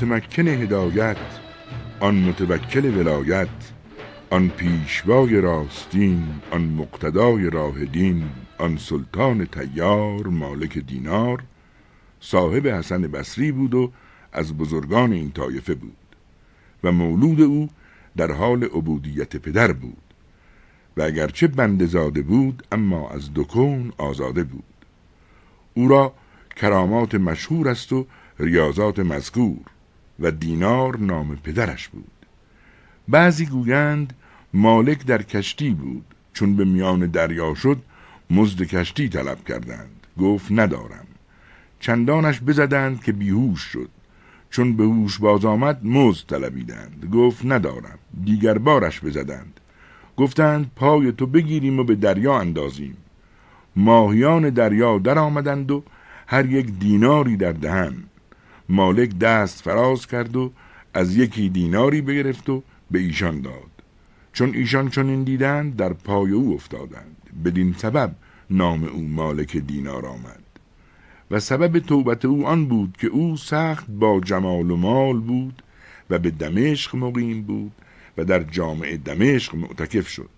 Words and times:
متمکن 0.00 0.48
هدایت 0.48 1.16
آن 2.00 2.14
متوکل 2.14 2.98
ولایت 2.98 3.48
آن 4.30 4.48
پیشوای 4.48 5.40
راستین 5.40 6.24
آن 6.50 6.64
مقتدای 6.64 7.50
راه 7.50 7.84
دین 7.84 8.24
آن 8.58 8.76
سلطان 8.76 9.44
تیار 9.44 10.26
مالک 10.26 10.78
دینار 10.78 11.42
صاحب 12.20 12.66
حسن 12.66 13.02
بصری 13.02 13.52
بود 13.52 13.74
و 13.74 13.92
از 14.32 14.56
بزرگان 14.56 15.12
این 15.12 15.32
طایفه 15.32 15.74
بود 15.74 16.16
و 16.84 16.92
مولود 16.92 17.40
او 17.40 17.68
در 18.16 18.32
حال 18.32 18.64
عبودیت 18.64 19.36
پدر 19.36 19.72
بود 19.72 20.14
و 20.96 21.02
اگرچه 21.02 21.46
بنده 21.46 21.86
زاده 21.86 22.22
بود 22.22 22.66
اما 22.72 23.10
از 23.10 23.30
دکون 23.34 23.92
آزاده 23.98 24.44
بود. 24.44 24.64
او 25.74 25.88
را 25.88 26.14
کرامات 26.56 27.14
مشهور 27.14 27.68
است 27.68 27.92
و 27.92 28.06
ریاضات 28.38 28.98
مذکور. 28.98 29.60
و 30.20 30.30
دینار 30.30 30.98
نام 30.98 31.36
پدرش 31.36 31.88
بود. 31.88 32.26
بعضی 33.08 33.46
گویند 33.46 34.12
مالک 34.54 35.06
در 35.06 35.22
کشتی 35.22 35.70
بود 35.70 36.04
چون 36.32 36.56
به 36.56 36.64
میان 36.64 37.06
دریا 37.06 37.54
شد 37.54 37.82
مزد 38.30 38.62
کشتی 38.62 39.08
طلب 39.08 39.44
کردند. 39.44 40.06
گفت 40.18 40.52
ندارم. 40.52 41.06
چندانش 41.80 42.40
بزدند 42.40 43.02
که 43.02 43.12
بیهوش 43.12 43.60
شد 43.60 43.88
چون 44.50 44.76
به 44.76 44.84
هوش 44.84 45.18
باز 45.18 45.44
آمد 45.44 45.86
مزد 45.86 46.26
طلبیدند. 46.26 47.10
گفت 47.12 47.46
ندارم. 47.46 47.98
دیگر 48.24 48.58
بارش 48.58 49.00
بزدند. 49.00 49.60
گفتند 50.16 50.70
پای 50.76 51.12
تو 51.12 51.26
بگیریم 51.26 51.78
و 51.78 51.84
به 51.84 51.94
دریا 51.94 52.38
اندازیم. 52.38 52.96
ماهیان 53.76 54.50
دریا 54.50 54.98
در 54.98 55.18
آمدند 55.18 55.70
و 55.70 55.82
هر 56.26 56.46
یک 56.46 56.66
دیناری 56.78 57.36
در 57.36 57.52
دهن. 57.52 57.94
مالک 58.70 59.18
دست 59.18 59.62
فراز 59.62 60.06
کرد 60.06 60.36
و 60.36 60.52
از 60.94 61.16
یکی 61.16 61.48
دیناری 61.48 62.00
بگرفت 62.00 62.50
و 62.50 62.62
به 62.90 62.98
ایشان 62.98 63.40
داد. 63.40 63.70
چون 64.32 64.54
ایشان 64.54 64.90
چنین 64.90 65.24
دیدند 65.24 65.76
در 65.76 65.92
پای 65.92 66.32
او 66.32 66.54
افتادند. 66.54 67.16
بدین 67.44 67.74
سبب 67.78 68.14
نام 68.50 68.84
او 68.84 69.08
مالک 69.08 69.56
دینار 69.56 70.06
آمد. 70.06 70.42
و 71.30 71.40
سبب 71.40 71.78
توبت 71.78 72.24
او 72.24 72.46
آن 72.46 72.66
بود 72.66 72.96
که 73.00 73.06
او 73.06 73.36
سخت 73.36 73.86
با 73.88 74.20
جمال 74.20 74.70
و 74.70 74.76
مال 74.76 75.20
بود 75.20 75.62
و 76.10 76.18
به 76.18 76.30
دمشق 76.30 76.96
مقیم 76.96 77.42
بود 77.42 77.72
و 78.18 78.24
در 78.24 78.42
جامعه 78.42 78.96
دمشق 78.96 79.54
معتکف 79.54 80.08
شد. 80.08 80.30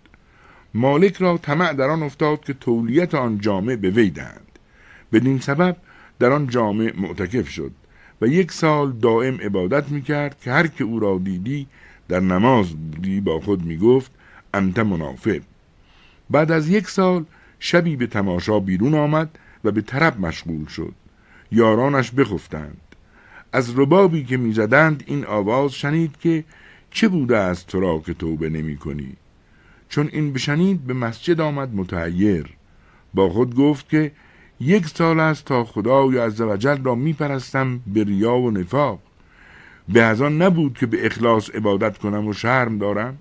مالک 0.73 1.15
را 1.15 1.37
طمع 1.37 1.73
در 1.73 1.89
آن 1.89 2.03
افتاد 2.03 2.43
که 2.43 2.53
تولیت 2.53 3.15
آن 3.15 3.39
جامعه 3.39 3.75
به 3.75 3.89
وی 3.89 4.09
دهند. 4.09 4.59
بدین 5.11 5.39
سبب 5.39 5.77
در 6.19 6.31
آن 6.31 6.47
جامعه 6.47 6.93
معتکف 6.97 7.49
شد. 7.49 7.71
و 8.23 8.27
یک 8.27 8.51
سال 8.51 8.91
دائم 8.91 9.37
عبادت 9.37 9.89
می 9.89 10.01
کرد 10.01 10.39
که 10.41 10.51
هر 10.51 10.67
که 10.67 10.83
او 10.83 10.99
را 10.99 11.17
دیدی 11.23 11.67
در 12.07 12.19
نماز 12.19 12.69
بودی 12.69 13.21
با 13.21 13.39
خود 13.39 13.65
می 13.65 13.77
گفت 13.77 14.11
انت 14.53 14.79
منافق. 14.79 15.41
بعد 16.29 16.51
از 16.51 16.69
یک 16.69 16.89
سال 16.89 17.25
شبی 17.59 17.95
به 17.95 18.07
تماشا 18.07 18.59
بیرون 18.59 18.93
آمد 18.93 19.39
و 19.63 19.71
به 19.71 19.81
طرب 19.81 20.19
مشغول 20.19 20.65
شد. 20.65 20.93
یارانش 21.51 22.11
بخفتند. 22.11 22.81
از 23.53 23.79
ربابی 23.79 24.23
که 24.23 24.37
می‌زدند 24.37 25.03
این 25.05 25.25
آواز 25.25 25.73
شنید 25.73 26.17
که 26.19 26.43
چه 26.91 27.07
بوده 27.07 27.37
است 27.37 27.67
تو 27.67 27.79
را 27.79 27.99
که 28.05 28.13
توبه 28.13 28.49
نمی 28.49 28.77
کنی 28.77 29.15
چون 29.89 30.09
این 30.11 30.33
بشنید 30.33 30.83
به 30.87 30.93
مسجد 30.93 31.41
آمد 31.41 31.75
متعیر 31.75 32.45
با 33.13 33.29
خود 33.29 33.55
گفت 33.55 33.89
که 33.89 34.11
یک 34.63 34.87
سال 34.87 35.19
است 35.19 35.45
تا 35.45 35.63
خدای 35.63 36.17
عزوجل 36.17 36.83
را 36.83 36.95
میپرستم 36.95 37.79
به 37.87 38.03
ریا 38.03 38.35
و 38.35 38.51
نفاق. 38.51 38.99
به 39.89 40.01
از 40.01 40.21
آن 40.21 40.41
نبود 40.41 40.77
که 40.77 40.85
به 40.85 41.05
اخلاص 41.05 41.49
عبادت 41.49 41.97
کنم 41.97 42.27
و 42.27 42.33
شرم 42.33 42.77
دارم. 42.77 43.17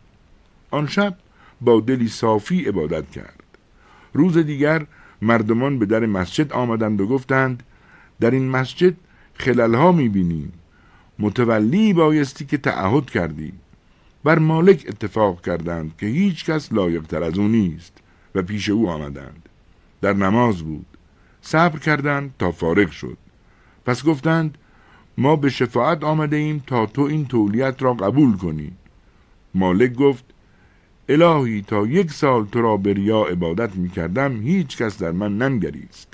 آن 0.70 0.86
شب 0.86 1.16
با 1.60 1.80
دلی 1.80 2.08
صافی 2.08 2.64
عبادت 2.64 3.10
کرد. 3.10 3.42
روز 4.12 4.38
دیگر 4.38 4.86
مردمان 5.22 5.78
به 5.78 5.86
در 5.86 6.06
مسجد 6.06 6.53
آمدند 6.53 7.00
و 7.00 7.06
گفتند 7.06 7.62
در 8.20 8.30
این 8.30 8.48
مسجد 8.48 8.94
خللها 9.34 9.92
می‌بینیم. 9.92 10.53
متولی 11.19 11.92
بایستی 11.92 12.44
که 12.44 12.56
تعهد 12.56 13.10
کردی 13.10 13.53
بر 14.24 14.38
مالک 14.38 14.84
اتفاق 14.88 15.41
کردند 15.41 15.94
که 15.98 16.06
هیچ 16.06 16.44
کس 16.44 16.72
لایقتر 16.72 17.22
از 17.22 17.38
او 17.38 17.48
نیست 17.48 17.98
و 18.34 18.42
پیش 18.42 18.69
او 18.69 18.88
آمدند. 18.88 19.48
در 20.00 20.12
نماز 20.12 20.62
بود. 20.62 20.91
صبر 21.42 21.78
کردند 21.78 22.34
تا 22.38 22.53
فارغ 22.53 22.91
شد. 22.91 23.16
پس 23.86 24.04
گفتند 24.04 24.58
ما 25.19 25.36
به 25.36 25.50
شفاعت 25.50 26.04
آمده 26.04 26.36
ایم 26.36 26.64
تا 26.66 26.86
تو 26.86 27.03
این 27.03 27.26
تولیت 27.26 27.82
را 27.82 27.94
قبول 27.94 28.36
کنی. 28.36 28.72
مالک 29.54 29.94
گفت 29.94 30.25
الهی 31.08 31.62
تا 31.62 31.86
یک 31.86 32.10
سال 32.10 32.47
تو 32.47 32.62
را 32.62 32.76
به 32.76 32.92
ریا 32.92 33.25
عبادت 33.25 33.76
می 33.76 33.88
کردم 33.88 34.42
هیچ 34.42 34.76
کس 34.76 34.98
در 34.98 35.10
من 35.10 35.38
ننگریست. 35.38 36.08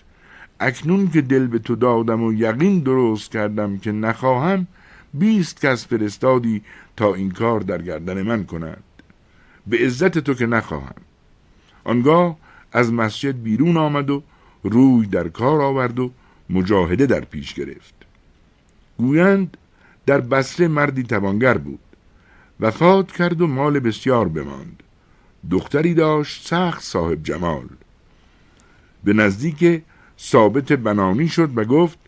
اکنون 0.60 1.10
که 1.10 1.20
دل 1.20 1.46
به 1.46 1.58
تو 1.58 1.76
دادم 1.76 2.22
و 2.22 2.32
یقین 2.32 2.78
درست 2.78 3.30
کردم 3.30 3.78
که 3.78 3.92
نخواهم 3.92 4.66
بیست 5.14 5.60
کس 5.60 5.86
فرستادی 5.86 6.62
تا 6.96 7.14
این 7.14 7.30
کار 7.30 7.60
در 7.60 7.82
گردن 7.82 8.22
من 8.22 8.44
کند. 8.44 8.82
به 9.66 9.78
عزت 9.86 10.18
تو 10.18 10.34
که 10.34 10.46
نخواهم. 10.46 11.02
آنگاه 11.84 12.36
از 12.72 12.92
مسجد 12.92 13.42
بیرون 13.42 13.76
آمد 13.76 14.10
و 14.10 14.22
روی 14.68 15.06
در 15.06 15.28
کار 15.28 15.62
آورد 15.62 15.98
و 15.98 16.10
مجاهده 16.50 17.06
در 17.06 17.20
پیش 17.20 17.54
گرفت. 17.54 17.94
گویند 18.98 19.56
در 20.06 20.20
بسره 20.20 20.68
مردی 20.68 21.02
توانگر 21.02 21.58
بود. 21.58 21.80
وفات 22.60 23.12
کرد 23.12 23.40
و 23.40 23.46
مال 23.46 23.80
بسیار 23.80 24.28
بماند. 24.28 24.82
دختری 25.50 25.94
داشت 25.94 26.46
سخت 26.48 26.82
صاحب 26.82 27.22
جمال. 27.22 27.68
به 29.04 29.12
نزدیک 29.12 29.82
ثابت 30.20 30.72
بنانی 30.72 31.28
شد 31.28 31.58
و 31.58 31.64
گفت 31.64 31.98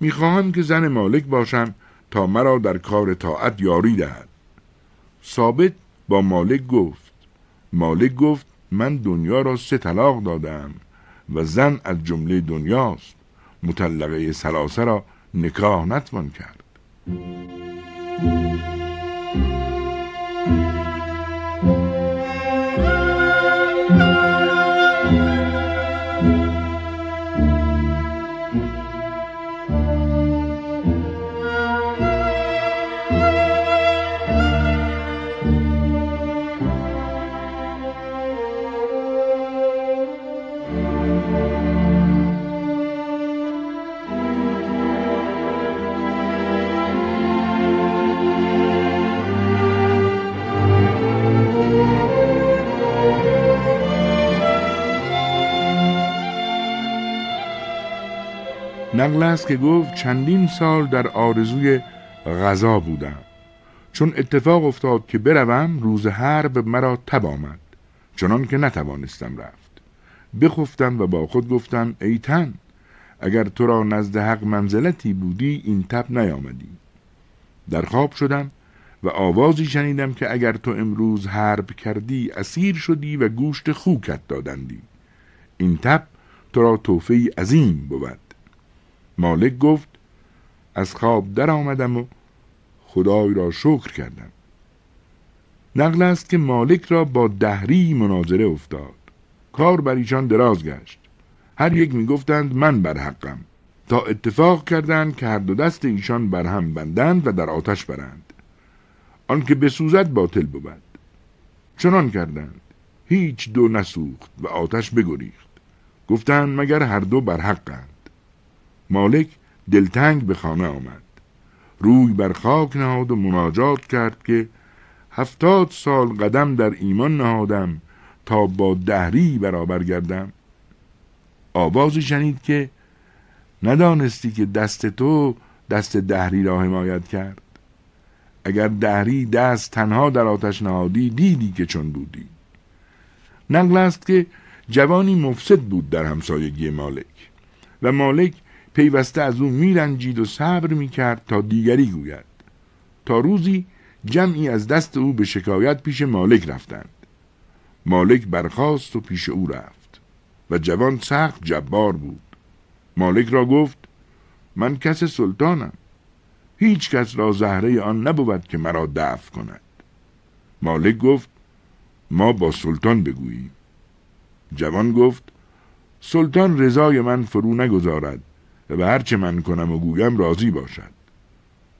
می‌خواهم 0.00 0.52
که 0.52 0.62
زن 0.62 0.88
مالک 0.88 1.24
باشم 1.24 1.74
تا 2.10 2.26
مرا 2.26 2.58
در 2.58 2.78
کار 2.78 3.14
طاعت 3.14 3.60
یاری 3.60 3.96
دهد. 3.96 4.28
ثابت 5.24 5.72
با 6.08 6.20
مالک 6.20 6.66
گفت. 6.66 7.12
مالک 7.72 8.14
گفت 8.14 8.46
من 8.70 8.96
دنیا 8.96 9.40
را 9.40 9.56
سه 9.56 9.78
طلاق 9.78 10.22
دادم 10.22 10.74
و 11.34 11.44
زن 11.44 11.80
از 11.84 12.04
جمله 12.04 12.40
دنیاست. 12.40 13.14
مطلقه 13.62 14.32
سلاسه 14.32 14.84
را 14.84 15.04
نکاح 15.34 15.84
نتوان 15.84 16.30
کرد. 16.30 16.62
نقل 58.96 59.22
است 59.22 59.48
که 59.48 59.56
گفت 59.56 59.94
چندین 59.94 60.46
سال 60.46 60.86
در 60.86 61.08
آرزوی 61.08 61.80
غذا 62.26 62.80
بودم. 62.80 63.18
چون 63.92 64.12
اتفاق 64.16 64.64
افتاد 64.64 65.06
که 65.06 65.18
بروم 65.18 65.78
روز 65.78 66.06
حرب 66.06 66.68
مرا 66.68 66.98
تب 67.06 67.26
آمد. 67.26 67.58
چنان 68.16 68.44
که 68.44 68.56
نتوانستم 68.56 69.36
رفت. 69.36 69.70
بخفتم 70.40 71.00
و 71.00 71.06
با 71.06 71.26
خود 71.26 71.48
گفتم 71.48 71.96
ای 72.00 72.18
تن 72.18 72.54
اگر 73.20 73.44
تو 73.44 73.66
را 73.66 73.82
نزد 73.82 74.16
حق 74.16 74.44
منزلتی 74.44 75.12
بودی 75.12 75.62
این 75.64 75.82
تب 75.82 76.18
نیامدی. 76.18 76.68
در 77.70 77.82
خواب 77.82 78.12
شدم 78.12 78.50
و 79.02 79.08
آوازی 79.08 79.64
شنیدم 79.64 80.12
که 80.12 80.32
اگر 80.32 80.52
تو 80.52 80.70
امروز 80.70 81.26
حرب 81.26 81.70
کردی 81.70 82.30
اسیر 82.30 82.76
شدی 82.76 83.16
و 83.16 83.28
گوشت 83.28 83.72
خوکت 83.72 84.20
دادندی. 84.28 84.80
این 85.56 85.76
تب 85.76 86.02
تو 86.52 86.62
را 86.62 86.76
توفه 86.76 87.30
عظیم 87.38 87.86
بود. 87.88 88.25
مالک 89.18 89.58
گفت 89.58 89.88
از 90.74 90.94
خواب 90.94 91.34
در 91.34 91.50
آمدم 91.50 91.96
و 91.96 92.04
خدای 92.86 93.34
را 93.34 93.50
شکر 93.50 93.92
کردم. 93.92 94.30
نقل 95.76 96.02
است 96.02 96.28
که 96.28 96.38
مالک 96.38 96.84
را 96.84 97.04
با 97.04 97.28
دهری 97.28 97.94
مناظره 97.94 98.44
افتاد. 98.44 98.94
کار 99.52 99.80
بر 99.80 99.94
ایشان 99.94 100.26
دراز 100.26 100.64
گشت. 100.64 100.98
هر 101.58 101.76
یک 101.76 101.94
می‌گفتند 101.94 102.54
من 102.54 102.82
بر 102.82 102.98
حقم. 102.98 103.38
تا 103.88 104.00
اتفاق 104.00 104.64
کردند 104.68 105.16
که 105.16 105.26
هر 105.26 105.38
دو 105.38 105.54
دست 105.54 105.84
ایشان 105.84 106.30
بر 106.30 106.46
هم 106.46 106.74
بندند 106.74 107.26
و 107.26 107.32
در 107.32 107.50
آتش 107.50 107.84
برند. 107.84 108.32
آنکه 109.28 109.54
بسوزد 109.54 110.12
باطل 110.12 110.46
بود. 110.46 110.82
چنان 111.78 112.10
کردند. 112.10 112.60
هیچ 113.06 113.52
دو 113.52 113.68
نسوخت 113.68 114.30
و 114.38 114.46
آتش 114.46 114.90
بگریخت. 114.90 115.48
گفتند 116.08 116.60
مگر 116.60 116.82
هر 116.82 117.00
دو 117.00 117.20
بر 117.20 117.40
حقند؟ 117.40 117.88
مالک 118.90 119.28
دلتنگ 119.70 120.22
به 120.22 120.34
خانه 120.34 120.66
آمد. 120.66 121.02
روی 121.78 122.12
بر 122.12 122.32
خاک 122.32 122.76
نهاد 122.76 123.10
و 123.10 123.16
مناجات 123.16 123.86
کرد 123.86 124.16
که 124.24 124.48
هفتاد 125.10 125.70
سال 125.70 126.08
قدم 126.08 126.56
در 126.56 126.70
ایمان 126.70 127.16
نهادم 127.16 127.80
تا 128.26 128.46
با 128.46 128.74
دهری 128.74 129.38
برابر 129.38 129.82
گردم. 129.82 130.32
آوازی 131.54 132.02
شنید 132.02 132.42
که 132.42 132.70
ندانستی 133.62 134.30
که 134.30 134.46
دست 134.46 134.86
تو 134.86 135.36
دست 135.70 135.96
دهری 135.96 136.42
را 136.42 136.62
حمایت 136.62 137.08
کرد. 137.08 137.42
اگر 138.44 138.68
دهری 138.68 139.26
دست 139.26 139.70
تنها 139.70 140.10
در 140.10 140.26
آتش 140.26 140.62
نهادی 140.62 141.10
دیدی 141.10 141.52
که 141.52 141.66
چون 141.66 141.90
بودی. 141.90 142.26
نقل 143.50 143.76
است 143.76 144.06
که 144.06 144.26
جوانی 144.70 145.14
مفسد 145.14 145.58
بود 145.58 145.90
در 145.90 146.04
همسایگی 146.04 146.70
مالک 146.70 147.30
و 147.82 147.92
مالک 147.92 148.32
پیوسته 148.76 149.22
از 149.22 149.40
او 149.40 149.48
میرنجید 149.48 150.18
و 150.18 150.24
صبر 150.24 150.74
می‌کرد 150.74 151.22
تا 151.28 151.40
دیگری 151.40 151.86
گوید. 151.86 152.24
تا 153.06 153.18
روزی 153.18 153.66
جمعی 154.04 154.48
از 154.48 154.66
دست 154.66 154.96
او 154.96 155.12
به 155.12 155.24
شکایت 155.24 155.82
پیش 155.82 156.02
مالک 156.02 156.48
رفتند. 156.48 156.88
مالک 157.86 158.26
برخاست 158.26 158.96
و 158.96 159.00
پیش 159.00 159.28
او 159.28 159.46
رفت 159.46 160.00
و 160.50 160.58
جوان 160.58 160.98
سخت 160.98 161.44
جبار 161.44 161.92
بود. 161.92 162.20
مالک 162.96 163.28
را 163.28 163.44
گفت 163.44 163.78
من 164.56 164.76
کس 164.76 165.04
سلطانم. 165.04 165.72
هیچ 166.58 166.90
کس 166.90 167.16
را 167.16 167.32
زهره 167.32 167.80
آن 167.80 168.08
نبود 168.08 168.44
که 168.48 168.58
مرا 168.58 168.88
دفع 168.96 169.30
کند. 169.30 169.60
مالک 170.62 170.98
گفت 170.98 171.28
ما 172.10 172.32
با 172.32 172.50
سلطان 172.50 173.02
بگوییم. 173.02 173.50
جوان 174.54 174.92
گفت 174.92 175.22
سلطان 176.00 176.60
رضای 176.60 177.00
من 177.00 177.22
فرو 177.22 177.54
نگذارد. 177.54 178.20
و 178.70 178.76
به 178.76 178.86
هرچه 178.86 179.16
من 179.16 179.42
کنم 179.42 179.72
و 179.72 179.78
گویم 179.78 180.16
راضی 180.16 180.50
باشد. 180.50 180.96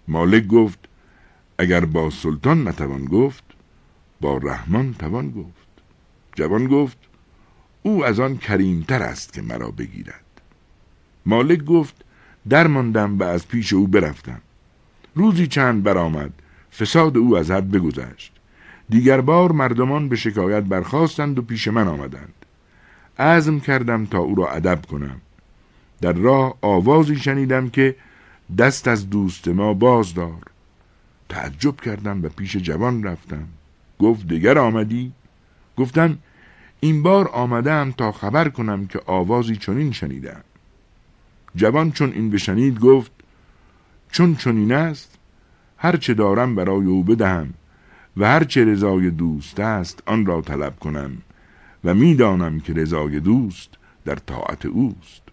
مالک 0.08 0.46
گفت 0.46 0.78
اگر 1.58 1.84
با 1.84 2.10
سلطان 2.10 2.68
نتوان 2.68 3.04
گفت 3.04 3.44
با 4.20 4.36
رحمان 4.36 4.94
توان 4.98 5.30
گفت. 5.30 5.66
جوان 6.34 6.66
گفت 6.66 6.98
او 7.82 8.04
از 8.04 8.20
آن 8.20 8.36
کریمتر 8.36 9.02
است 9.02 9.32
که 9.32 9.42
مرا 9.42 9.70
بگیرد. 9.70 10.24
مالک 11.26 11.64
گفت 11.64 12.04
درماندم 12.48 13.18
و 13.18 13.22
از 13.22 13.48
پیش 13.48 13.72
او 13.72 13.86
برفتم. 13.86 14.40
روزی 15.14 15.46
چند 15.46 15.82
برآمد 15.82 16.32
فساد 16.78 17.16
او 17.16 17.36
از 17.36 17.50
حد 17.50 17.70
بگذشت. 17.70 18.32
دیگر 18.88 19.20
بار 19.20 19.52
مردمان 19.52 20.08
به 20.08 20.16
شکایت 20.16 20.62
برخواستند 20.62 21.38
و 21.38 21.42
پیش 21.42 21.68
من 21.68 21.88
آمدند. 21.88 22.34
عزم 23.18 23.60
کردم 23.60 24.06
تا 24.06 24.18
او 24.18 24.34
را 24.34 24.50
ادب 24.50 24.86
کنم. 24.86 25.20
در 26.00 26.12
راه 26.12 26.58
آوازی 26.60 27.16
شنیدم 27.16 27.68
که 27.68 27.96
دست 28.58 28.88
از 28.88 29.10
دوست 29.10 29.48
ما 29.48 29.74
بازدار. 29.74 30.42
تعجب 31.28 31.80
کردم 31.80 32.24
و 32.24 32.28
پیش 32.28 32.56
جوان 32.56 33.04
رفتم. 33.04 33.48
گفت 33.98 34.28
دیگر 34.28 34.58
آمدی؟ 34.58 35.12
گفتم 35.76 36.18
این 36.80 37.02
بار 37.02 37.28
آمدم 37.28 37.92
تا 37.92 38.12
خبر 38.12 38.48
کنم 38.48 38.86
که 38.86 39.00
آوازی 39.06 39.56
چنین 39.56 39.92
شنیدم. 39.92 40.40
جوان 41.56 41.92
چون 41.92 42.12
این 42.12 42.30
بشنید 42.30 42.80
گفت 42.80 43.10
چون 44.10 44.34
چنین 44.34 44.72
است 44.72 45.18
هر 45.78 45.96
چه 45.96 46.14
دارم 46.14 46.54
برای 46.54 46.86
او 46.86 47.04
بدهم 47.04 47.54
و 48.16 48.26
هر 48.26 48.44
چه 48.44 48.64
رضای 48.64 49.10
دوست 49.10 49.60
است 49.60 50.02
آن 50.06 50.26
را 50.26 50.40
طلب 50.40 50.78
کنم 50.78 51.16
و 51.84 51.94
می‌دانم 51.94 52.60
که 52.60 52.72
رضای 52.72 53.20
دوست 53.20 53.70
در 54.04 54.14
طاعت 54.14 54.66
اوست. 54.66 55.25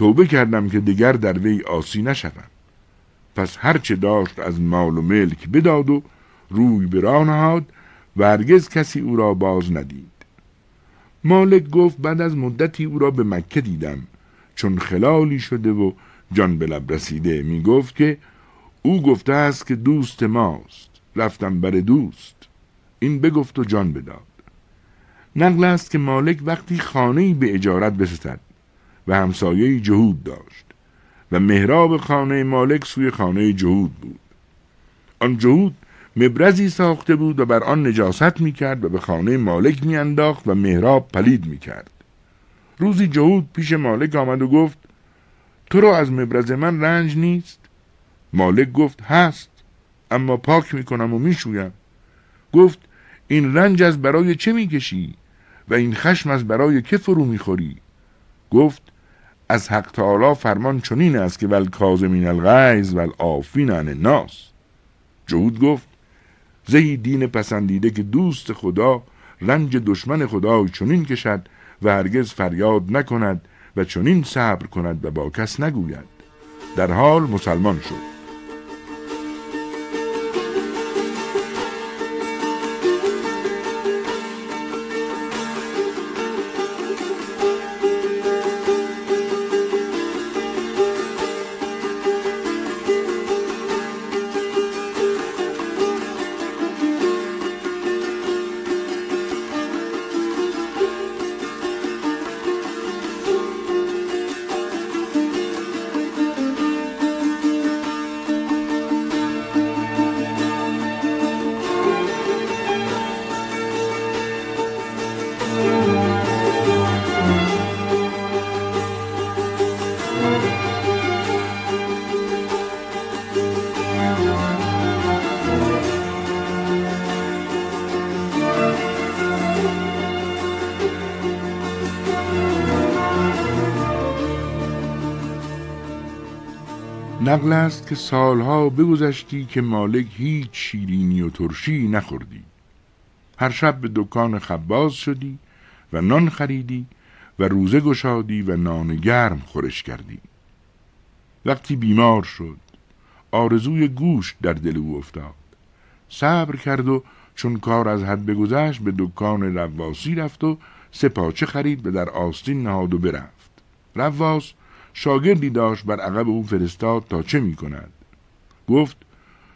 توبه 0.00 0.26
کردم 0.26 0.68
که 0.68 0.80
دیگر 0.80 1.12
در 1.12 1.38
وی 1.38 1.62
آسی 1.62 2.02
نشوم. 2.02 2.50
پس 3.36 3.56
هرچه 3.60 3.96
داشت 3.96 4.38
از 4.38 4.60
مال 4.60 4.98
و 4.98 5.02
ملک 5.02 5.48
بداد 5.48 5.90
و 5.90 6.02
روی 6.50 6.86
به 6.86 7.00
راه 7.00 7.24
نهاد 7.24 7.64
و 8.16 8.24
هرگز 8.24 8.68
کسی 8.68 9.00
او 9.00 9.16
را 9.16 9.34
باز 9.34 9.72
ندید. 9.72 10.12
مالک 11.24 11.70
گفت 11.70 11.98
بعد 11.98 12.20
از 12.20 12.36
مدتی 12.36 12.84
او 12.84 12.98
را 12.98 13.10
به 13.10 13.22
مکه 13.22 13.60
دیدم 13.60 13.98
چون 14.54 14.78
خلالی 14.78 15.38
شده 15.38 15.70
و 15.70 15.92
جان 16.32 16.58
به 16.58 16.66
لب 16.66 16.92
رسیده. 16.92 17.42
می 17.42 17.62
گفت 17.62 17.96
که 17.96 18.18
او 18.82 19.02
گفته 19.02 19.32
است 19.32 19.66
که 19.66 19.76
دوست 19.76 20.22
ماست. 20.22 20.90
رفتم 21.16 21.60
بر 21.60 21.70
دوست. 21.70 22.36
این 22.98 23.20
بگفت 23.20 23.58
و 23.58 23.64
جان 23.64 23.92
بداد. 23.92 24.30
نقل 25.36 25.64
است 25.64 25.90
که 25.90 25.98
مالک 25.98 26.38
وقتی 26.44 26.78
خانه 26.78 27.34
به 27.34 27.54
اجارت 27.54 27.92
بستد 27.92 28.40
و 29.10 29.14
همسایه 29.14 29.80
جهود 29.80 30.22
داشت 30.22 30.64
و 31.32 31.40
مهراب 31.40 31.96
خانه 31.96 32.42
مالک 32.44 32.84
سوی 32.84 33.10
خانه 33.10 33.52
جهود 33.52 33.92
بود. 33.92 34.20
آن 35.20 35.38
جهود 35.38 35.74
مبرزی 36.16 36.68
ساخته 36.68 37.16
بود 37.16 37.40
و 37.40 37.46
بر 37.46 37.64
آن 37.64 37.86
نجاست 37.86 38.40
می 38.40 38.52
کرد 38.52 38.84
و 38.84 38.88
به 38.88 39.00
خانه 39.00 39.36
مالک 39.36 39.86
می 39.86 39.96
انداخت 39.96 40.48
و 40.48 40.54
مهراب 40.54 41.08
پلید 41.08 41.46
می 41.46 41.58
کرد 41.58 41.90
روزی 42.78 43.08
جهود 43.08 43.48
پیش 43.52 43.72
مالک 43.72 44.14
آمد 44.14 44.42
و 44.42 44.48
گفت 44.48 44.78
تو 45.70 45.80
را 45.80 45.96
از 45.96 46.12
مبرز 46.12 46.52
من 46.52 46.80
رنج 46.80 47.16
نیست؟ 47.16 47.60
مالک 48.32 48.72
گفت 48.72 49.02
هست 49.02 49.50
اما 50.10 50.36
پاک 50.36 50.74
می 50.74 50.84
کنم 50.84 51.14
و 51.14 51.18
می 51.18 51.34
شویم 51.34 51.72
گفت 52.52 52.78
این 53.28 53.54
رنج 53.54 53.82
از 53.82 54.02
برای 54.02 54.34
چه 54.34 54.52
می 54.52 54.68
کشی 54.68 55.14
و 55.68 55.74
این 55.74 55.94
خشم 55.94 56.30
از 56.30 56.46
برای 56.46 56.82
که 56.82 56.96
فرو 56.96 57.24
می 57.24 57.38
خوری 57.38 57.76
گفت 58.50 58.89
از 59.50 59.68
حق 59.68 59.90
تعالی 59.90 60.34
فرمان 60.34 60.80
چنین 60.80 61.16
است 61.16 61.38
که 61.38 61.46
ول 61.46 61.68
کاظمین 61.68 62.26
الغیظ 62.26 62.94
و 62.94 62.98
العافین 62.98 63.70
عن 63.70 63.88
الناس. 63.88 64.48
جهود 65.26 65.60
گفت 65.60 65.88
زهی 66.66 66.96
دین 66.96 67.26
پسندیده 67.26 67.90
که 67.90 68.02
دوست 68.02 68.52
خدا 68.52 69.02
رنج 69.40 69.76
دشمن 69.76 70.26
خدا 70.26 70.66
چنین 70.66 71.04
کشد 71.04 71.48
و 71.82 71.90
هرگز 71.90 72.32
فریاد 72.32 72.82
نکند 72.96 73.48
و 73.76 73.84
چنین 73.84 74.22
صبر 74.22 74.66
کند 74.66 75.04
و 75.04 75.10
با 75.10 75.30
کس 75.30 75.60
نگوید. 75.60 76.08
در 76.76 76.92
حال 76.92 77.22
مسلمان 77.22 77.80
شد. 77.80 78.09
نقل 137.30 137.52
است 137.52 137.86
که 137.86 137.94
سالها 137.94 138.68
بگذشتی 138.68 139.44
که 139.44 139.60
مالک 139.60 140.06
هیچ 140.10 140.48
شیرینی 140.52 141.22
و 141.22 141.30
ترشی 141.30 141.88
نخوردی. 141.88 142.42
هر 143.38 143.50
شب 143.50 143.76
به 143.76 143.90
دکان 143.94 144.38
خباز 144.38 144.92
شدی 144.92 145.38
و 145.92 146.00
نان 146.00 146.28
خریدی 146.28 146.86
و 147.38 147.44
روزه 147.44 147.80
گشادی 147.80 148.42
و 148.42 148.56
نان 148.56 148.96
گرم 148.96 149.42
خورش 149.46 149.82
کردی. 149.82 150.18
وقتی 151.44 151.76
بیمار 151.76 152.22
شد 152.22 152.58
آرزوی 153.30 153.88
گوش 153.88 154.34
در 154.42 154.52
دل 154.52 154.76
او 154.76 154.98
افتاد. 154.98 155.34
صبر 156.08 156.56
کرد 156.56 156.88
و 156.88 157.02
چون 157.34 157.56
کار 157.56 157.88
از 157.88 158.02
حد 158.02 158.26
بگذشت 158.26 158.80
به 158.80 158.94
دکان 158.98 159.54
رواسی 159.54 160.14
رفت 160.14 160.44
و 160.44 160.58
سه 160.92 161.08
پاچه 161.08 161.46
خرید 161.46 161.86
و 161.86 161.90
در 161.90 162.08
آستین 162.10 162.62
نهاد 162.62 162.94
و 162.94 162.98
برفت. 162.98 163.50
رواس 163.94 164.52
شاگردی 164.94 165.50
داشت 165.50 165.84
بر 165.84 166.00
عقب 166.00 166.28
او 166.28 166.42
فرستاد 166.42 167.04
تا 167.08 167.22
چه 167.22 167.40
می 167.40 167.54
کند 167.54 167.92
گفت 168.68 168.96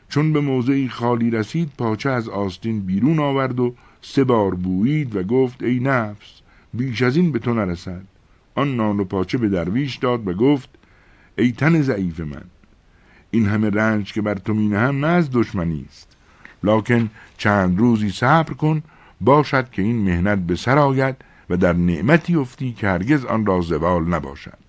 چون 0.09 0.33
به 0.33 0.41
موضعی 0.41 0.88
خالی 0.88 1.31
رسید 1.31 1.71
پاچه 1.79 2.11
از 2.11 2.29
آستین 2.29 2.81
بیرون 2.81 3.19
آورد 3.19 3.61
و 3.61 3.75
سه 4.03 4.25
بار 4.25 4.55
بویید 4.55 5.17
و 5.17 5.23
گفت 5.23 5.62
ای 5.62 5.81
نفس 5.81 6.41
بیش 6.75 7.03
از 7.03 7.17
این 7.17 7.33
به 7.33 7.38
تو 7.38 7.55
نرسد. 7.55 8.03
آن 8.55 8.76
نان 8.76 9.00
و 9.00 9.05
پاچه 9.05 9.38
به 9.38 9.49
درویش 9.49 9.97
داد 9.97 10.29
و 10.29 10.33
گفت 10.35 10.69
ای 11.38 11.53
تن 11.53 11.83
ضعیف 11.83 12.21
من 12.21 12.45
این 13.31 13.47
همه 13.47 13.71
رنج 13.71 14.12
که 14.12 14.23
بر 14.23 14.35
تو 14.35 14.55
مینهم 14.55 15.05
نه 15.05 15.07
از 15.07 15.31
دشمنی 15.33 15.85
است. 15.88 16.17
لکن 16.62 17.11
چند 17.37 17.79
روزی 17.79 18.11
صبر 18.11 18.55
کن 18.55 18.83
باشد 19.21 19.71
که 19.71 19.83
این 19.83 20.05
مهنت 20.05 20.38
به 20.38 20.57
سر 20.57 20.79
آید 20.79 21.17
و 21.50 21.57
در 21.57 21.73
نعمتی 21.73 22.37
افتی 22.37 22.73
که 22.73 22.88
هرگز 22.88 23.25
آن 23.25 23.47
را 23.47 23.61
زوال 23.61 24.09
نباشد. 24.09 24.63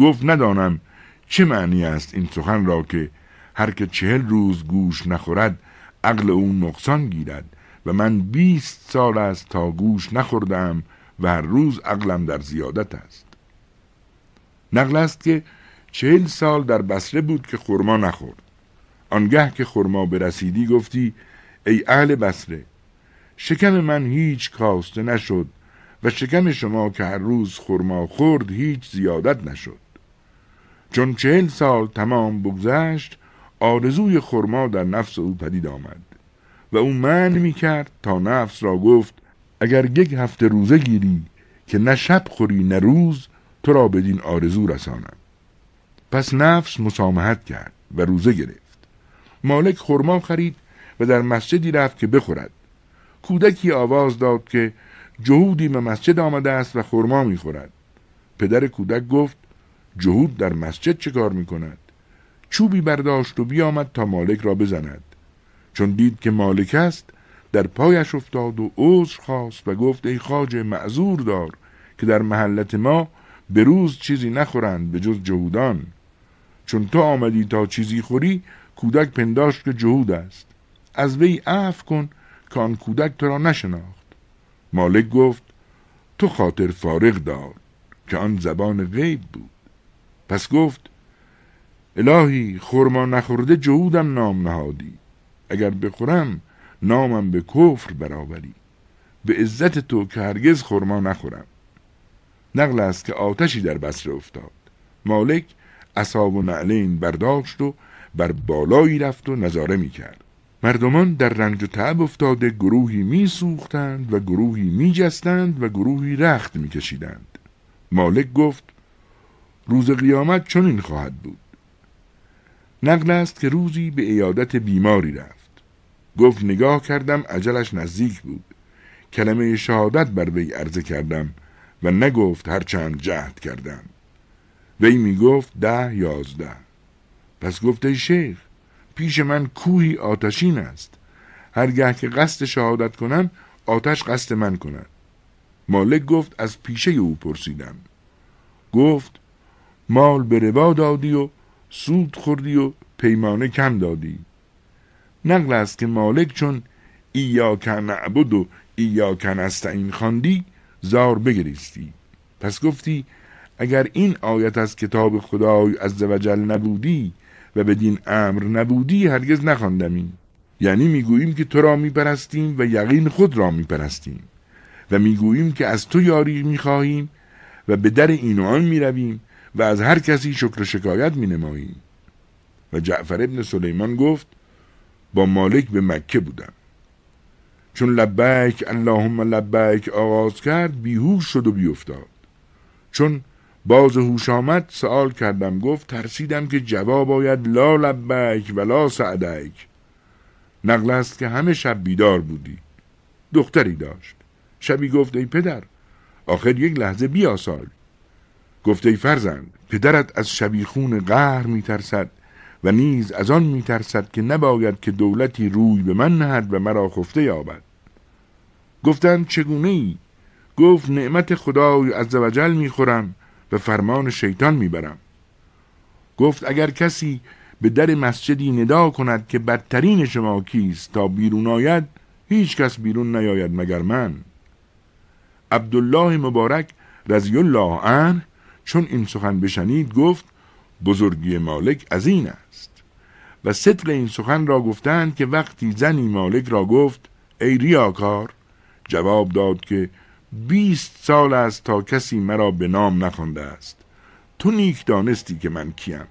گفت 0.00 0.24
ندانم 0.24 0.80
چه 1.28 1.44
معنی 1.44 1.84
است 1.84 2.14
این 2.14 2.28
سخن 2.32 2.64
را 2.64 2.82
که 2.82 3.10
هر 3.54 3.70
که 3.70 3.86
چهل 3.86 4.28
روز 4.28 4.64
گوش 4.64 5.06
نخورد 5.06 5.58
عقل 6.04 6.30
او 6.30 6.52
نقصان 6.52 7.06
گیرد 7.06 7.44
و 7.86 7.92
من 7.92 8.20
بیست 8.20 8.90
سال 8.90 9.18
است 9.18 9.48
تا 9.48 9.70
گوش 9.70 10.12
نخوردم 10.12 10.82
و 11.20 11.28
هر 11.28 11.40
روز 11.40 11.78
عقلم 11.78 12.26
در 12.26 12.40
زیادت 12.40 12.94
است. 12.94 13.26
نقل 14.72 14.96
است 14.96 15.24
که 15.24 15.42
چهل 15.90 16.26
سال 16.26 16.64
در 16.64 16.82
بسره 16.82 17.20
بود 17.20 17.46
که 17.46 17.56
خرما 17.56 17.96
نخورد. 17.96 18.42
آنگه 19.10 19.52
که 19.54 19.64
خرما 19.64 20.06
برسیدی 20.06 20.66
گفتی 20.66 21.14
ای 21.66 21.84
اهل 21.86 22.14
بسره 22.14 22.64
شکم 23.36 23.80
من 23.80 24.06
هیچ 24.06 24.50
کاسته 24.50 25.02
نشد 25.02 25.46
و 26.02 26.10
شکم 26.10 26.52
شما 26.52 26.90
که 26.90 27.04
هر 27.04 27.18
روز 27.18 27.58
خرما 27.58 28.06
خورد 28.06 28.50
هیچ 28.50 28.90
زیادت 28.90 29.46
نشد. 29.46 29.89
چون 30.92 31.14
چهل 31.14 31.48
سال 31.48 31.86
تمام 31.86 32.42
بگذشت 32.42 33.18
آرزوی 33.60 34.20
خرما 34.20 34.66
در 34.66 34.84
نفس 34.84 35.18
او 35.18 35.34
پدید 35.34 35.66
آمد 35.66 36.00
و 36.72 36.78
او 36.78 36.92
من 36.92 37.32
می 37.32 37.52
کرد 37.52 37.90
تا 38.02 38.18
نفس 38.18 38.62
را 38.62 38.76
گفت 38.76 39.14
اگر 39.60 39.98
یک 39.98 40.12
هفته 40.12 40.48
روزه 40.48 40.78
گیری 40.78 41.22
که 41.66 41.78
نه 41.78 41.96
شب 41.96 42.24
خوری 42.30 42.64
نه 42.64 42.78
روز 42.78 43.28
تو 43.62 43.72
را 43.72 43.88
بدین 43.88 44.20
آرزو 44.20 44.66
رسانم. 44.66 45.16
پس 46.12 46.34
نفس 46.34 46.80
مسامحت 46.80 47.44
کرد 47.44 47.72
و 47.94 48.02
روزه 48.02 48.32
گرفت. 48.32 48.78
مالک 49.44 49.78
خرما 49.78 50.20
خرید 50.20 50.56
و 51.00 51.06
در 51.06 51.22
مسجدی 51.22 51.72
رفت 51.72 51.98
که 51.98 52.06
بخورد. 52.06 52.50
کودکی 53.22 53.72
آواز 53.72 54.18
داد 54.18 54.44
که 54.44 54.72
جهودی 55.22 55.68
به 55.68 55.80
مسجد 55.80 56.18
آمده 56.18 56.50
است 56.50 56.76
و 56.76 56.82
خرما 56.82 57.24
می‌خورد. 57.24 57.70
پدر 58.38 58.66
کودک 58.66 59.08
گفت 59.08 59.36
جهود 59.98 60.36
در 60.36 60.52
مسجد 60.52 60.98
چه 60.98 61.10
کار 61.10 61.32
می 61.32 61.46
کند؟ 61.46 61.78
چوبی 62.50 62.80
برداشت 62.80 63.40
و 63.40 63.44
بیامد 63.44 63.90
تا 63.94 64.04
مالک 64.04 64.40
را 64.40 64.54
بزند. 64.54 65.04
چون 65.74 65.90
دید 65.90 66.20
که 66.20 66.30
مالک 66.30 66.74
است 66.74 67.10
در 67.52 67.66
پایش 67.66 68.14
افتاد 68.14 68.60
و 68.60 68.70
عذر 68.76 69.20
خواست 69.20 69.68
و 69.68 69.74
گفت 69.74 70.06
ای 70.06 70.18
خاجه 70.18 70.62
معذور 70.62 71.20
دار 71.20 71.50
که 71.98 72.06
در 72.06 72.22
محلت 72.22 72.74
ما 72.74 73.08
به 73.50 73.64
روز 73.64 73.98
چیزی 73.98 74.30
نخورند 74.30 74.92
به 74.92 75.00
جز 75.00 75.16
جهودان. 75.22 75.86
چون 76.66 76.86
تو 76.86 77.00
آمدی 77.00 77.44
تا 77.44 77.66
چیزی 77.66 78.02
خوری 78.02 78.42
کودک 78.76 79.08
پنداشت 79.08 79.64
که 79.64 79.72
جهود 79.72 80.10
است. 80.10 80.46
از 80.94 81.16
وی 81.16 81.40
عف 81.46 81.82
کن 81.82 82.08
که 82.50 82.60
آن 82.60 82.76
کودک 82.76 83.12
تو 83.18 83.26
را 83.26 83.38
نشناخت. 83.38 84.06
مالک 84.72 85.08
گفت 85.08 85.42
تو 86.18 86.28
خاطر 86.28 86.66
فارغ 86.66 87.14
دار 87.14 87.54
که 88.08 88.16
آن 88.16 88.38
زبان 88.40 88.84
غیب 88.84 89.20
بود. 89.20 89.50
پس 90.30 90.48
گفت 90.48 90.80
الهی 91.96 92.58
خورما 92.58 93.06
نخورده 93.06 93.56
جهودم 93.56 94.14
نام 94.14 94.48
نهادی. 94.48 94.92
اگر 95.50 95.70
بخورم 95.70 96.40
نامم 96.82 97.30
به 97.30 97.40
کفر 97.40 97.92
برابری 97.92 98.54
به 99.24 99.34
عزت 99.34 99.78
تو 99.78 100.04
که 100.04 100.20
هرگز 100.20 100.62
خورما 100.62 101.00
نخورم. 101.00 101.44
نقل 102.54 102.80
است 102.80 103.04
که 103.04 103.14
آتشی 103.14 103.60
در 103.60 103.78
بسره 103.78 104.14
افتاد. 104.14 104.50
مالک 105.04 105.44
اصاب 105.96 106.34
و 106.34 106.42
نعلین 106.42 106.98
برداشت 106.98 107.60
و 107.60 107.74
بر 108.14 108.32
بالایی 108.32 108.98
رفت 108.98 109.28
و 109.28 109.36
نظاره 109.36 109.76
می 109.76 109.90
کرد 109.90 110.24
مردمان 110.62 111.14
در 111.14 111.28
رنج 111.28 111.62
و 111.62 111.66
تعب 111.66 112.00
افتاده 112.02 112.50
گروهی 112.50 113.02
می 113.02 113.26
سوختند 113.26 114.12
و 114.12 114.20
گروهی 114.20 114.70
می 114.70 114.92
جستند 114.92 115.62
و 115.62 115.68
گروهی 115.68 116.16
رخت 116.16 116.56
می 116.56 116.68
کشیدند 116.68 117.38
مالک 117.92 118.32
گفت 118.32 118.64
روز 119.66 119.90
قیامت 119.90 120.48
چنین 120.48 120.80
خواهد 120.80 121.14
بود. 121.14 121.38
نقل 122.82 123.10
است 123.10 123.40
که 123.40 123.48
روزی 123.48 123.90
به 123.90 124.02
ایادت 124.02 124.56
بیماری 124.56 125.12
رفت. 125.12 125.50
گفت 126.18 126.44
نگاه 126.44 126.82
کردم 126.82 127.22
عجلش 127.28 127.74
نزدیک 127.74 128.20
بود. 128.20 128.44
کلمه 129.12 129.56
شهادت 129.56 130.10
بر 130.10 130.30
وی 130.30 130.52
عرضه 130.52 130.82
کردم 130.82 131.34
و 131.82 131.90
نگفت 131.90 132.48
هرچند 132.48 133.00
جهد 133.00 133.40
کردم. 133.40 133.82
وی 134.80 134.96
می 134.96 135.16
گفت 135.16 135.52
ده 135.60 135.96
یازده. 135.96 136.56
پس 137.40 137.60
گفت 137.60 137.84
ای 137.84 137.94
شیخ 137.94 138.38
پیش 138.94 139.18
من 139.18 139.46
کوهی 139.46 139.96
آتشین 139.96 140.58
است. 140.58 140.94
هرگه 141.52 141.94
که 141.94 142.08
قصد 142.08 142.44
شهادت 142.44 142.96
کنم 142.96 143.30
آتش 143.66 144.02
قصد 144.02 144.34
من 144.34 144.56
کند. 144.56 144.86
مالک 145.68 146.04
گفت 146.04 146.34
از 146.38 146.62
پیشه 146.62 146.90
او 146.90 147.14
پرسیدم. 147.14 147.74
گفت 148.72 149.19
مال 149.90 150.22
به 150.22 150.38
روا 150.38 150.72
دادی 150.72 151.12
و 151.12 151.28
سود 151.70 152.16
خوردی 152.16 152.56
و 152.56 152.72
پیمانه 152.98 153.48
کم 153.48 153.78
دادی. 153.78 154.18
نقل 155.24 155.52
است 155.52 155.78
که 155.78 155.86
مالک 155.86 156.32
چون 156.32 156.62
کن 157.64 157.70
نعبد 157.70 158.32
و 158.32 158.46
کن 159.14 159.40
نستعین 159.40 159.90
خواندی 159.90 160.44
زار 160.80 161.18
بگریستی. 161.18 161.92
پس 162.40 162.64
گفتی 162.64 163.04
اگر 163.58 163.86
این 163.92 164.16
آیت 164.20 164.58
از 164.58 164.76
کتاب 164.76 165.18
خدای 165.18 165.76
وجل 166.00 166.38
نبودی 166.38 167.12
و 167.56 167.64
بدین 167.64 167.98
امر 168.06 168.44
نبودی 168.44 169.06
هرگز 169.06 169.44
نخواندمی. 169.44 170.12
یعنی 170.60 170.88
می‌گوییم 170.88 171.34
که 171.34 171.44
تو 171.44 171.60
را 171.60 171.76
میپرستیم 171.76 172.54
و 172.58 172.64
یقین 172.64 173.08
خود 173.08 173.36
را 173.36 173.50
میپرستیم. 173.50 174.20
و 174.90 174.98
می‌گوییم 174.98 175.52
که 175.52 175.66
از 175.66 175.88
تو 175.88 176.02
یاری 176.02 176.42
می‌خواهیم 176.42 177.08
و 177.68 177.76
به 177.76 177.90
در 177.90 178.06
این 178.06 178.38
و 178.38 178.44
آن 178.44 178.64
می‌رویم 178.64 179.20
و 179.54 179.62
از 179.62 179.80
هر 179.80 179.98
کسی 179.98 180.34
شکر 180.34 180.64
شکایت 180.64 181.12
می 181.12 181.26
نماییم 181.26 181.76
و 182.72 182.80
جعفر 182.80 183.22
ابن 183.22 183.42
سلیمان 183.42 183.96
گفت 183.96 184.26
با 185.14 185.26
مالک 185.26 185.68
به 185.68 185.80
مکه 185.80 186.20
بودم. 186.20 186.52
چون 187.74 187.94
لبیک 187.94 188.64
اللهم 188.66 189.34
لبیک 189.34 189.88
آغاز 189.88 190.40
کرد 190.40 190.82
بیهوش 190.82 191.26
شد 191.26 191.46
و 191.46 191.52
بیافتاد. 191.52 192.06
چون 192.92 193.20
باز 193.66 193.96
هوش 193.96 194.28
آمد 194.28 194.64
سوال 194.68 195.10
کردم 195.10 195.58
گفت 195.58 195.86
ترسیدم 195.86 196.46
که 196.46 196.60
جواب 196.60 197.10
آید 197.10 197.48
لا 197.48 197.76
لبیک 197.76 198.52
و 198.56 198.60
لا 198.60 198.88
سعدیک. 198.88 199.66
نقل 200.64 200.90
است 200.90 201.18
که 201.18 201.28
همه 201.28 201.54
شب 201.54 201.84
بیدار 201.84 202.20
بودی. 202.20 202.58
دختری 203.34 203.76
داشت. 203.76 204.16
شبی 204.60 204.88
گفت 204.88 205.16
ای 205.16 205.26
پدر 205.26 205.62
آخر 206.26 206.58
یک 206.58 206.78
لحظه 206.78 207.08
بیاسال 207.08 207.66
گفته 208.64 208.88
ای 208.88 208.96
فرزند 208.96 209.52
پدرت 209.68 210.18
از 210.18 210.28
شبیخون 210.28 210.98
قهر 210.98 211.46
میترسد 211.46 212.10
و 212.64 212.72
نیز 212.72 213.12
از 213.12 213.30
آن 213.30 213.42
میترسد 213.42 214.12
که 214.12 214.22
نباید 214.22 214.80
که 214.80 214.90
دولتی 214.90 215.48
روی 215.48 215.82
به 215.82 215.94
من 215.94 216.18
نهد 216.18 216.54
و 216.54 216.58
مرا 216.58 216.88
خفته 216.88 217.22
یابد. 217.22 217.62
گفتند 218.84 219.28
چگونه 219.28 219.68
ای 219.68 219.96
گفت 220.56 220.90
نعمت 220.90 221.34
خدای 221.34 221.92
عزوجل 221.92 222.50
می‌خورم 222.50 223.14
و 223.52 223.58
فرمان 223.58 224.10
شیطان 224.10 224.54
می‌برم. 224.54 224.98
گفت 226.16 226.44
اگر 226.48 226.70
کسی 226.70 227.20
به 227.60 227.68
در 227.68 227.94
مسجدی 227.94 228.50
ندا 228.50 228.90
کند 228.90 229.28
که 229.28 229.38
بدترین 229.38 230.04
شما 230.04 230.40
کیست 230.40 230.92
تا 230.92 231.08
بیرون 231.08 231.46
آید 231.46 231.84
هیچ 232.28 232.56
کس 232.56 232.80
بیرون 232.80 233.16
نیاید 233.16 233.50
مگر 233.54 233.82
من؟ 233.82 234.14
عبدالله 235.52 236.16
مبارک 236.16 236.68
رضی 237.08 237.38
الله 237.38 237.80
عنه 237.80 238.22
چون 238.70 238.86
این 238.90 239.06
سخن 239.06 239.40
بشنید 239.40 239.94
گفت 239.94 240.24
بزرگی 240.84 241.38
مالک 241.38 241.86
از 241.90 242.06
این 242.06 242.28
است. 242.28 242.70
و 243.44 243.52
ستر 243.52 243.90
این 243.90 244.08
سخن 244.08 244.46
را 244.46 244.60
گفتند 244.60 245.16
که 245.16 245.26
وقتی 245.26 245.72
زنی 245.72 246.08
مالک 246.08 246.48
را 246.48 246.64
گفت 246.64 247.08
ای 247.40 247.58
ریاکار! 247.58 248.32
جواب 248.88 249.28
داد 249.28 249.60
که 249.60 249.90
بیست 250.32 250.96
سال 251.02 251.32
است 251.34 251.64
تا 251.64 251.82
کسی 251.82 252.18
مرا 252.18 252.50
به 252.50 252.68
نام 252.68 253.04
نخوانده 253.04 253.42
است. 253.42 253.76
تو 254.38 254.50
نیک 254.50 254.86
دانستی 254.86 255.38
که 255.38 255.48
من 255.48 255.72
کیم. 255.72 256.06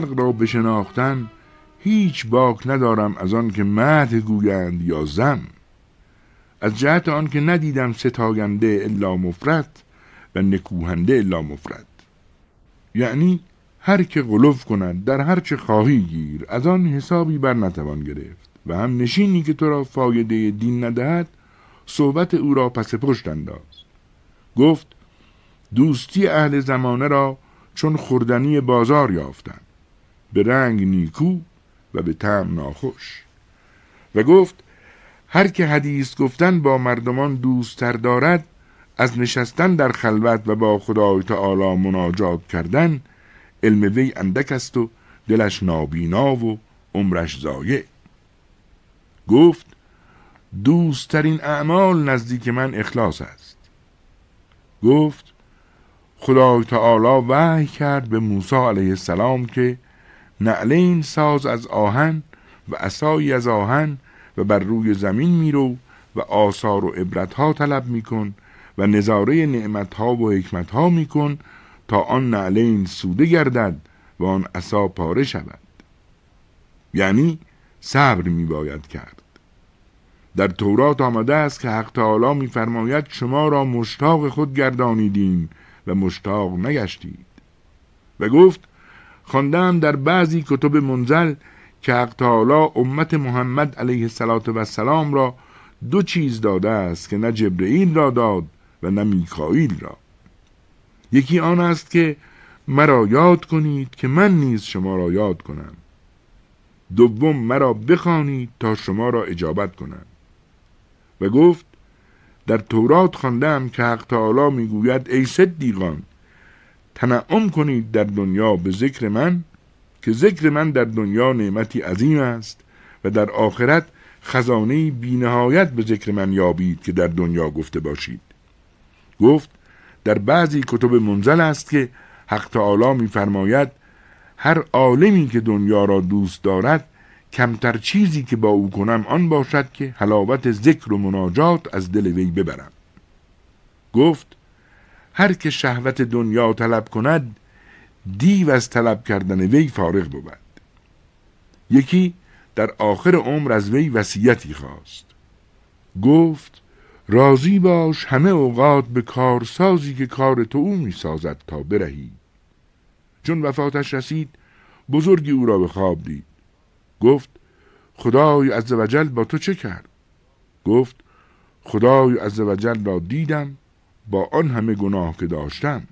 خلق 0.00 0.18
را 0.18 0.32
بشناختن 0.32 1.30
هیچ 1.78 2.26
باک 2.26 2.66
ندارم 2.66 3.16
از 3.16 3.34
آن 3.34 3.50
که 3.50 3.64
مدح 3.64 4.18
گویند 4.18 4.82
یا 4.82 5.04
زم 5.04 5.40
از 6.60 6.78
جهت 6.78 7.08
آن 7.08 7.26
که 7.26 7.40
ندیدم 7.40 7.92
ستاینده 7.92 8.80
الا 8.84 9.16
مفرد 9.16 9.82
و 10.34 10.42
نکوهنده 10.42 11.14
الا 11.14 11.42
مفرد. 11.42 11.86
یعنی 12.94 13.40
هر 13.80 14.02
که 14.02 14.22
غلوف 14.22 14.64
کند 14.64 15.04
در 15.04 15.20
هر 15.20 15.40
چه 15.40 15.56
خواهی 15.56 16.00
گیر 16.00 16.44
از 16.48 16.66
آن 16.66 16.86
حسابی 16.86 17.38
بر 17.38 17.54
نتوان 17.54 18.00
گرفت. 18.00 18.48
و 18.66 18.76
هم 18.76 18.96
نشینی 18.96 19.42
که 19.42 19.52
تو 19.52 19.68
را 19.68 19.84
فایده 19.84 20.50
دین 20.50 20.84
ندهد 20.84 21.28
صحبت 21.86 22.34
او 22.34 22.54
را 22.54 22.68
پس 22.68 22.94
پشت 22.94 23.28
انداز. 23.28 23.76
گفت 24.56 24.86
دوستی 25.74 26.26
اهل 26.26 26.60
زمانه 26.60 27.08
را 27.08 27.38
چون 27.74 27.96
خوردنی 27.96 28.60
بازار 28.60 29.12
یافتند. 29.12 29.67
به 30.32 30.42
رنگ 30.42 30.84
نیکو 30.84 31.38
و 31.94 32.02
به 32.02 32.12
طعم 32.12 32.54
ناخوش. 32.54 33.24
و 34.14 34.22
گفت 34.22 34.54
هر 35.28 35.48
که 35.48 35.66
حدیث 35.66 36.16
گفتن 36.16 36.60
با 36.60 36.78
مردمان 36.78 37.34
دوستتر 37.34 37.92
دارد 37.92 38.44
از 38.98 39.18
نشستن 39.18 39.76
در 39.76 39.92
خلوت 39.92 40.42
و 40.46 40.54
با 40.54 40.78
خدای 40.78 41.22
تعالی 41.22 41.76
مناجات 41.76 42.46
کردن 42.46 43.00
علم 43.62 43.82
وی 43.94 44.12
اندک 44.16 44.52
است 44.52 44.76
و 44.76 44.90
دلش 45.28 45.62
نابینا 45.62 46.36
و 46.36 46.58
عمرش 46.94 47.40
ضایع. 47.40 47.84
گفت 49.28 49.66
دوستترین 50.64 51.40
اعمال 51.40 52.04
نزدیک 52.04 52.48
من 52.48 52.74
اخلاص 52.74 53.22
است. 53.22 53.56
گفت 54.82 55.24
خدای 56.18 56.64
تعالی 56.64 57.26
وحی 57.28 57.66
کرد 57.66 58.08
به 58.08 58.18
موسی 58.18 58.56
علیه 58.56 58.90
السلام 58.90 59.46
که 59.46 59.78
نعلین 60.40 61.02
ساز 61.02 61.46
از 61.46 61.66
آهن 61.66 62.22
و 62.68 62.76
عصایی 62.76 63.32
از 63.32 63.46
آهن 63.46 63.98
و 64.36 64.44
بر 64.44 64.58
روی 64.58 64.94
زمین 64.94 65.30
میرو 65.30 65.76
و 66.16 66.20
آثار 66.20 66.84
و 66.84 66.88
عبرتها 66.88 67.52
طلب 67.52 67.86
میکن 67.86 68.34
و 68.78 68.86
نظاره 68.86 69.46
نعمتها 69.46 70.14
و 70.14 70.32
حکمتها 70.32 70.88
میکن 70.88 71.38
تا 71.88 72.00
آن 72.00 72.30
نعلین 72.30 72.86
سوده 72.86 73.26
گردد 73.26 73.76
و 74.20 74.24
آن 74.24 74.46
عصا 74.54 74.88
پاره 74.88 75.24
شود. 75.24 75.58
یعنی 76.94 77.38
صبر 77.80 78.28
میباید 78.28 78.86
کرد. 78.86 79.22
در 80.36 80.48
تورات 80.48 81.00
آمده 81.00 81.34
است 81.34 81.60
که 81.60 81.68
حق 81.68 81.90
تعالی 81.90 82.34
میفرماید 82.34 83.04
شما 83.08 83.48
را 83.48 83.64
مشتاق 83.64 84.28
خود 84.28 84.54
گردانیدیم 84.54 85.50
و 85.86 85.94
مشتاق 85.94 86.58
نگشتید. 86.58 87.26
و 88.20 88.28
گفت 88.28 88.67
خواندم 89.28 89.80
در 89.80 89.96
بعضی 89.96 90.44
کتب 90.48 90.76
منزل 90.76 91.34
که 91.82 91.94
حق 91.94 92.14
تعالی 92.14 92.70
امت 92.74 93.14
محمد 93.14 93.74
علیه 93.74 94.10
السلام 94.56 95.14
را 95.14 95.34
دو 95.90 96.02
چیز 96.02 96.40
داده 96.40 96.70
است 96.70 97.08
که 97.08 97.18
نه 97.18 97.32
جبرئیل 97.32 97.94
را 97.94 98.10
داد 98.10 98.44
و 98.82 98.90
نه 98.90 99.04
میکائیل 99.04 99.80
را. 99.80 99.96
یکی 101.12 101.38
آن 101.38 101.60
است 101.60 101.90
که 101.90 102.16
مرا 102.68 103.06
یاد 103.06 103.44
کنید 103.44 103.94
که 103.94 104.08
من 104.08 104.32
نیز 104.32 104.62
شما 104.62 104.96
را 104.96 105.12
یاد 105.12 105.42
کنم. 105.42 105.72
دوم 106.96 107.36
مرا 107.36 107.72
بخوانید 107.72 108.50
تا 108.60 108.74
شما 108.74 109.10
را 109.10 109.24
اجابت 109.24 109.76
کنم. 109.76 110.06
و 111.20 111.28
گفت 111.28 111.66
در 112.46 112.58
تورات 112.58 113.16
خواندم 113.16 113.68
که 113.68 113.82
حق 113.82 114.04
تعالی 114.08 114.56
می‌گوید 114.56 115.10
ای 115.10 115.24
صدیقان 115.24 116.02
تنعم 116.98 117.50
کنید 117.50 117.90
در 117.90 118.04
دنیا 118.04 118.56
به 118.56 118.70
ذکر 118.70 119.08
من 119.08 119.44
که 120.02 120.12
ذکر 120.12 120.50
من 120.50 120.70
در 120.70 120.84
دنیا 120.84 121.32
نعمتی 121.32 121.80
عظیم 121.80 122.20
است 122.20 122.60
و 123.04 123.10
در 123.10 123.30
آخرت 123.30 123.86
خزانه 124.22 124.90
بینهایت 124.90 125.70
به 125.70 125.82
ذکر 125.82 126.12
من 126.12 126.32
یابید 126.32 126.82
که 126.82 126.92
در 126.92 127.06
دنیا 127.06 127.50
گفته 127.50 127.80
باشید. 127.80 128.20
گفت 129.20 129.50
در 130.04 130.18
بعضی 130.18 130.60
کتب 130.66 130.94
منزل 130.94 131.40
است 131.40 131.70
که 131.70 131.88
حق 132.26 132.48
تعالی 132.48 133.02
میفرماید 133.02 133.68
هر 134.36 134.62
عالمی 134.72 135.28
که 135.28 135.40
دنیا 135.40 135.84
را 135.84 136.00
دوست 136.00 136.42
دارد 136.42 136.88
کمتر 137.32 137.78
چیزی 137.78 138.22
که 138.22 138.36
با 138.36 138.48
او 138.48 138.70
کنم 138.70 139.04
آن 139.08 139.28
باشد 139.28 139.72
که 139.72 139.94
حلاوت 139.98 140.50
ذکر 140.52 140.92
و 140.92 140.98
مناجات 140.98 141.74
از 141.74 141.92
دل 141.92 142.06
وی 142.06 142.30
ببرم. 142.30 142.72
گفت 143.92 144.37
هر 145.18 145.32
که 145.32 145.50
شهوت 145.50 146.02
دنیا 146.02 146.52
طلب 146.52 146.88
کند 146.88 147.36
دیو 148.18 148.50
از 148.50 148.70
طلب 148.70 149.04
کردن 149.04 149.40
وی 149.40 149.68
فارغ 149.68 150.04
بود. 150.08 150.38
یکی 151.70 152.14
در 152.54 152.70
آخر 152.78 153.14
عمر 153.14 153.52
از 153.52 153.70
وی 153.70 153.88
وصیتی 153.88 154.54
خواست. 154.54 155.04
گفت 156.02 156.62
راضی 157.08 157.58
باش 157.58 158.04
همه 158.04 158.30
اوقات 158.30 158.84
به 158.84 159.02
کارسازی 159.02 159.94
که 159.94 160.06
کار 160.06 160.44
تو 160.44 160.58
او 160.58 160.76
می 160.76 160.92
سازد 160.92 161.36
تا 161.46 161.62
برهی. 161.62 162.10
چون 163.22 163.42
وفاتش 163.42 163.94
رسید 163.94 164.28
بزرگی 164.92 165.30
او 165.30 165.46
را 165.46 165.58
به 165.58 165.68
خواب 165.68 166.02
دید. 166.02 166.24
گفت 167.00 167.30
خدای 167.94 168.50
عزوجل 168.50 169.08
با 169.08 169.24
تو 169.24 169.38
چه 169.38 169.54
کرد؟ 169.54 169.88
گفت 170.64 170.96
خدای 171.64 172.18
عزوجل 172.18 172.84
را 172.84 172.98
دیدم 172.98 173.56
با 174.10 174.28
آن 174.32 174.50
همه 174.50 174.74
گناه 174.74 175.16
که 175.16 175.26
داشتم. 175.26 175.82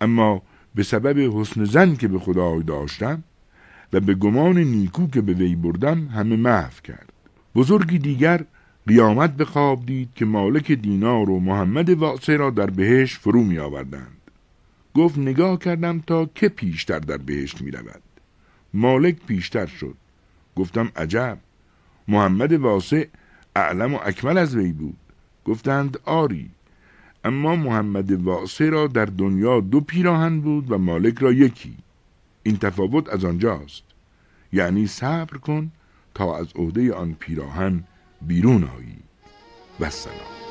اما 0.00 0.42
به 0.74 0.82
سبب 0.82 1.40
حسن 1.40 1.64
زن 1.64 1.94
که 1.94 2.08
به 2.08 2.18
خدای 2.18 2.62
داشتم 2.62 3.22
و 3.92 4.00
به 4.00 4.14
گمان 4.14 4.58
نیکو 4.58 5.06
که 5.06 5.20
به 5.20 5.32
وی 5.32 5.54
بردم 5.54 6.06
همه 6.06 6.36
محو 6.36 6.80
کرد. 6.84 7.12
بزرگی 7.54 7.98
دیگر 7.98 8.44
قیامت 8.86 9.36
به 9.36 9.44
خواب 9.44 9.86
دید 9.86 10.08
که 10.14 10.24
مالک 10.24 10.72
دینار 10.72 11.30
و 11.30 11.40
محمد 11.40 11.90
واسه 11.90 12.36
را 12.36 12.50
در 12.50 12.70
بهش 12.70 13.18
فرو 13.18 13.42
می 13.42 13.58
آوردند 13.58 14.16
گفت 14.94 15.18
نگاه 15.18 15.58
کردم 15.58 16.00
تا 16.00 16.30
که 16.34 16.48
پیشتر 16.48 16.98
در 16.98 17.16
بهشت 17.16 17.62
می 17.62 17.70
رود 17.70 18.02
مالک 18.74 19.16
پیشتر 19.26 19.66
شد. 19.66 19.94
گفتم 20.56 20.92
عجب. 20.96 21.38
محمد 22.08 22.52
واسع 22.52 23.06
اعلم 23.56 23.94
و 23.94 23.98
اکمل 24.02 24.38
از 24.38 24.56
وی 24.56 24.72
بود. 24.72 24.96
گفتند 25.44 25.98
آری. 26.04 26.50
اما 27.26 27.56
محمد 27.56 28.12
واسع 28.12 28.68
را 28.68 28.86
در 28.86 29.04
دنیا 29.04 29.60
دو 29.60 29.80
پیراهن 29.80 30.40
بود 30.40 30.70
و 30.70 30.78
مالک 30.78 31.18
را 31.18 31.32
یکی. 31.32 31.76
این 32.42 32.56
تفاوت 32.56 33.08
از 33.08 33.24
آنجاست. 33.24 33.82
یعنی 34.52 34.86
صبر 34.86 35.36
کن 35.38 35.72
تا 36.14 36.38
از 36.38 36.46
عهده 36.56 36.94
آن 36.94 37.16
پیراهن 37.18 37.84
بیرون 38.22 38.64
آیی. 38.64 38.96
و 39.80 39.90
سلام. 39.90 40.45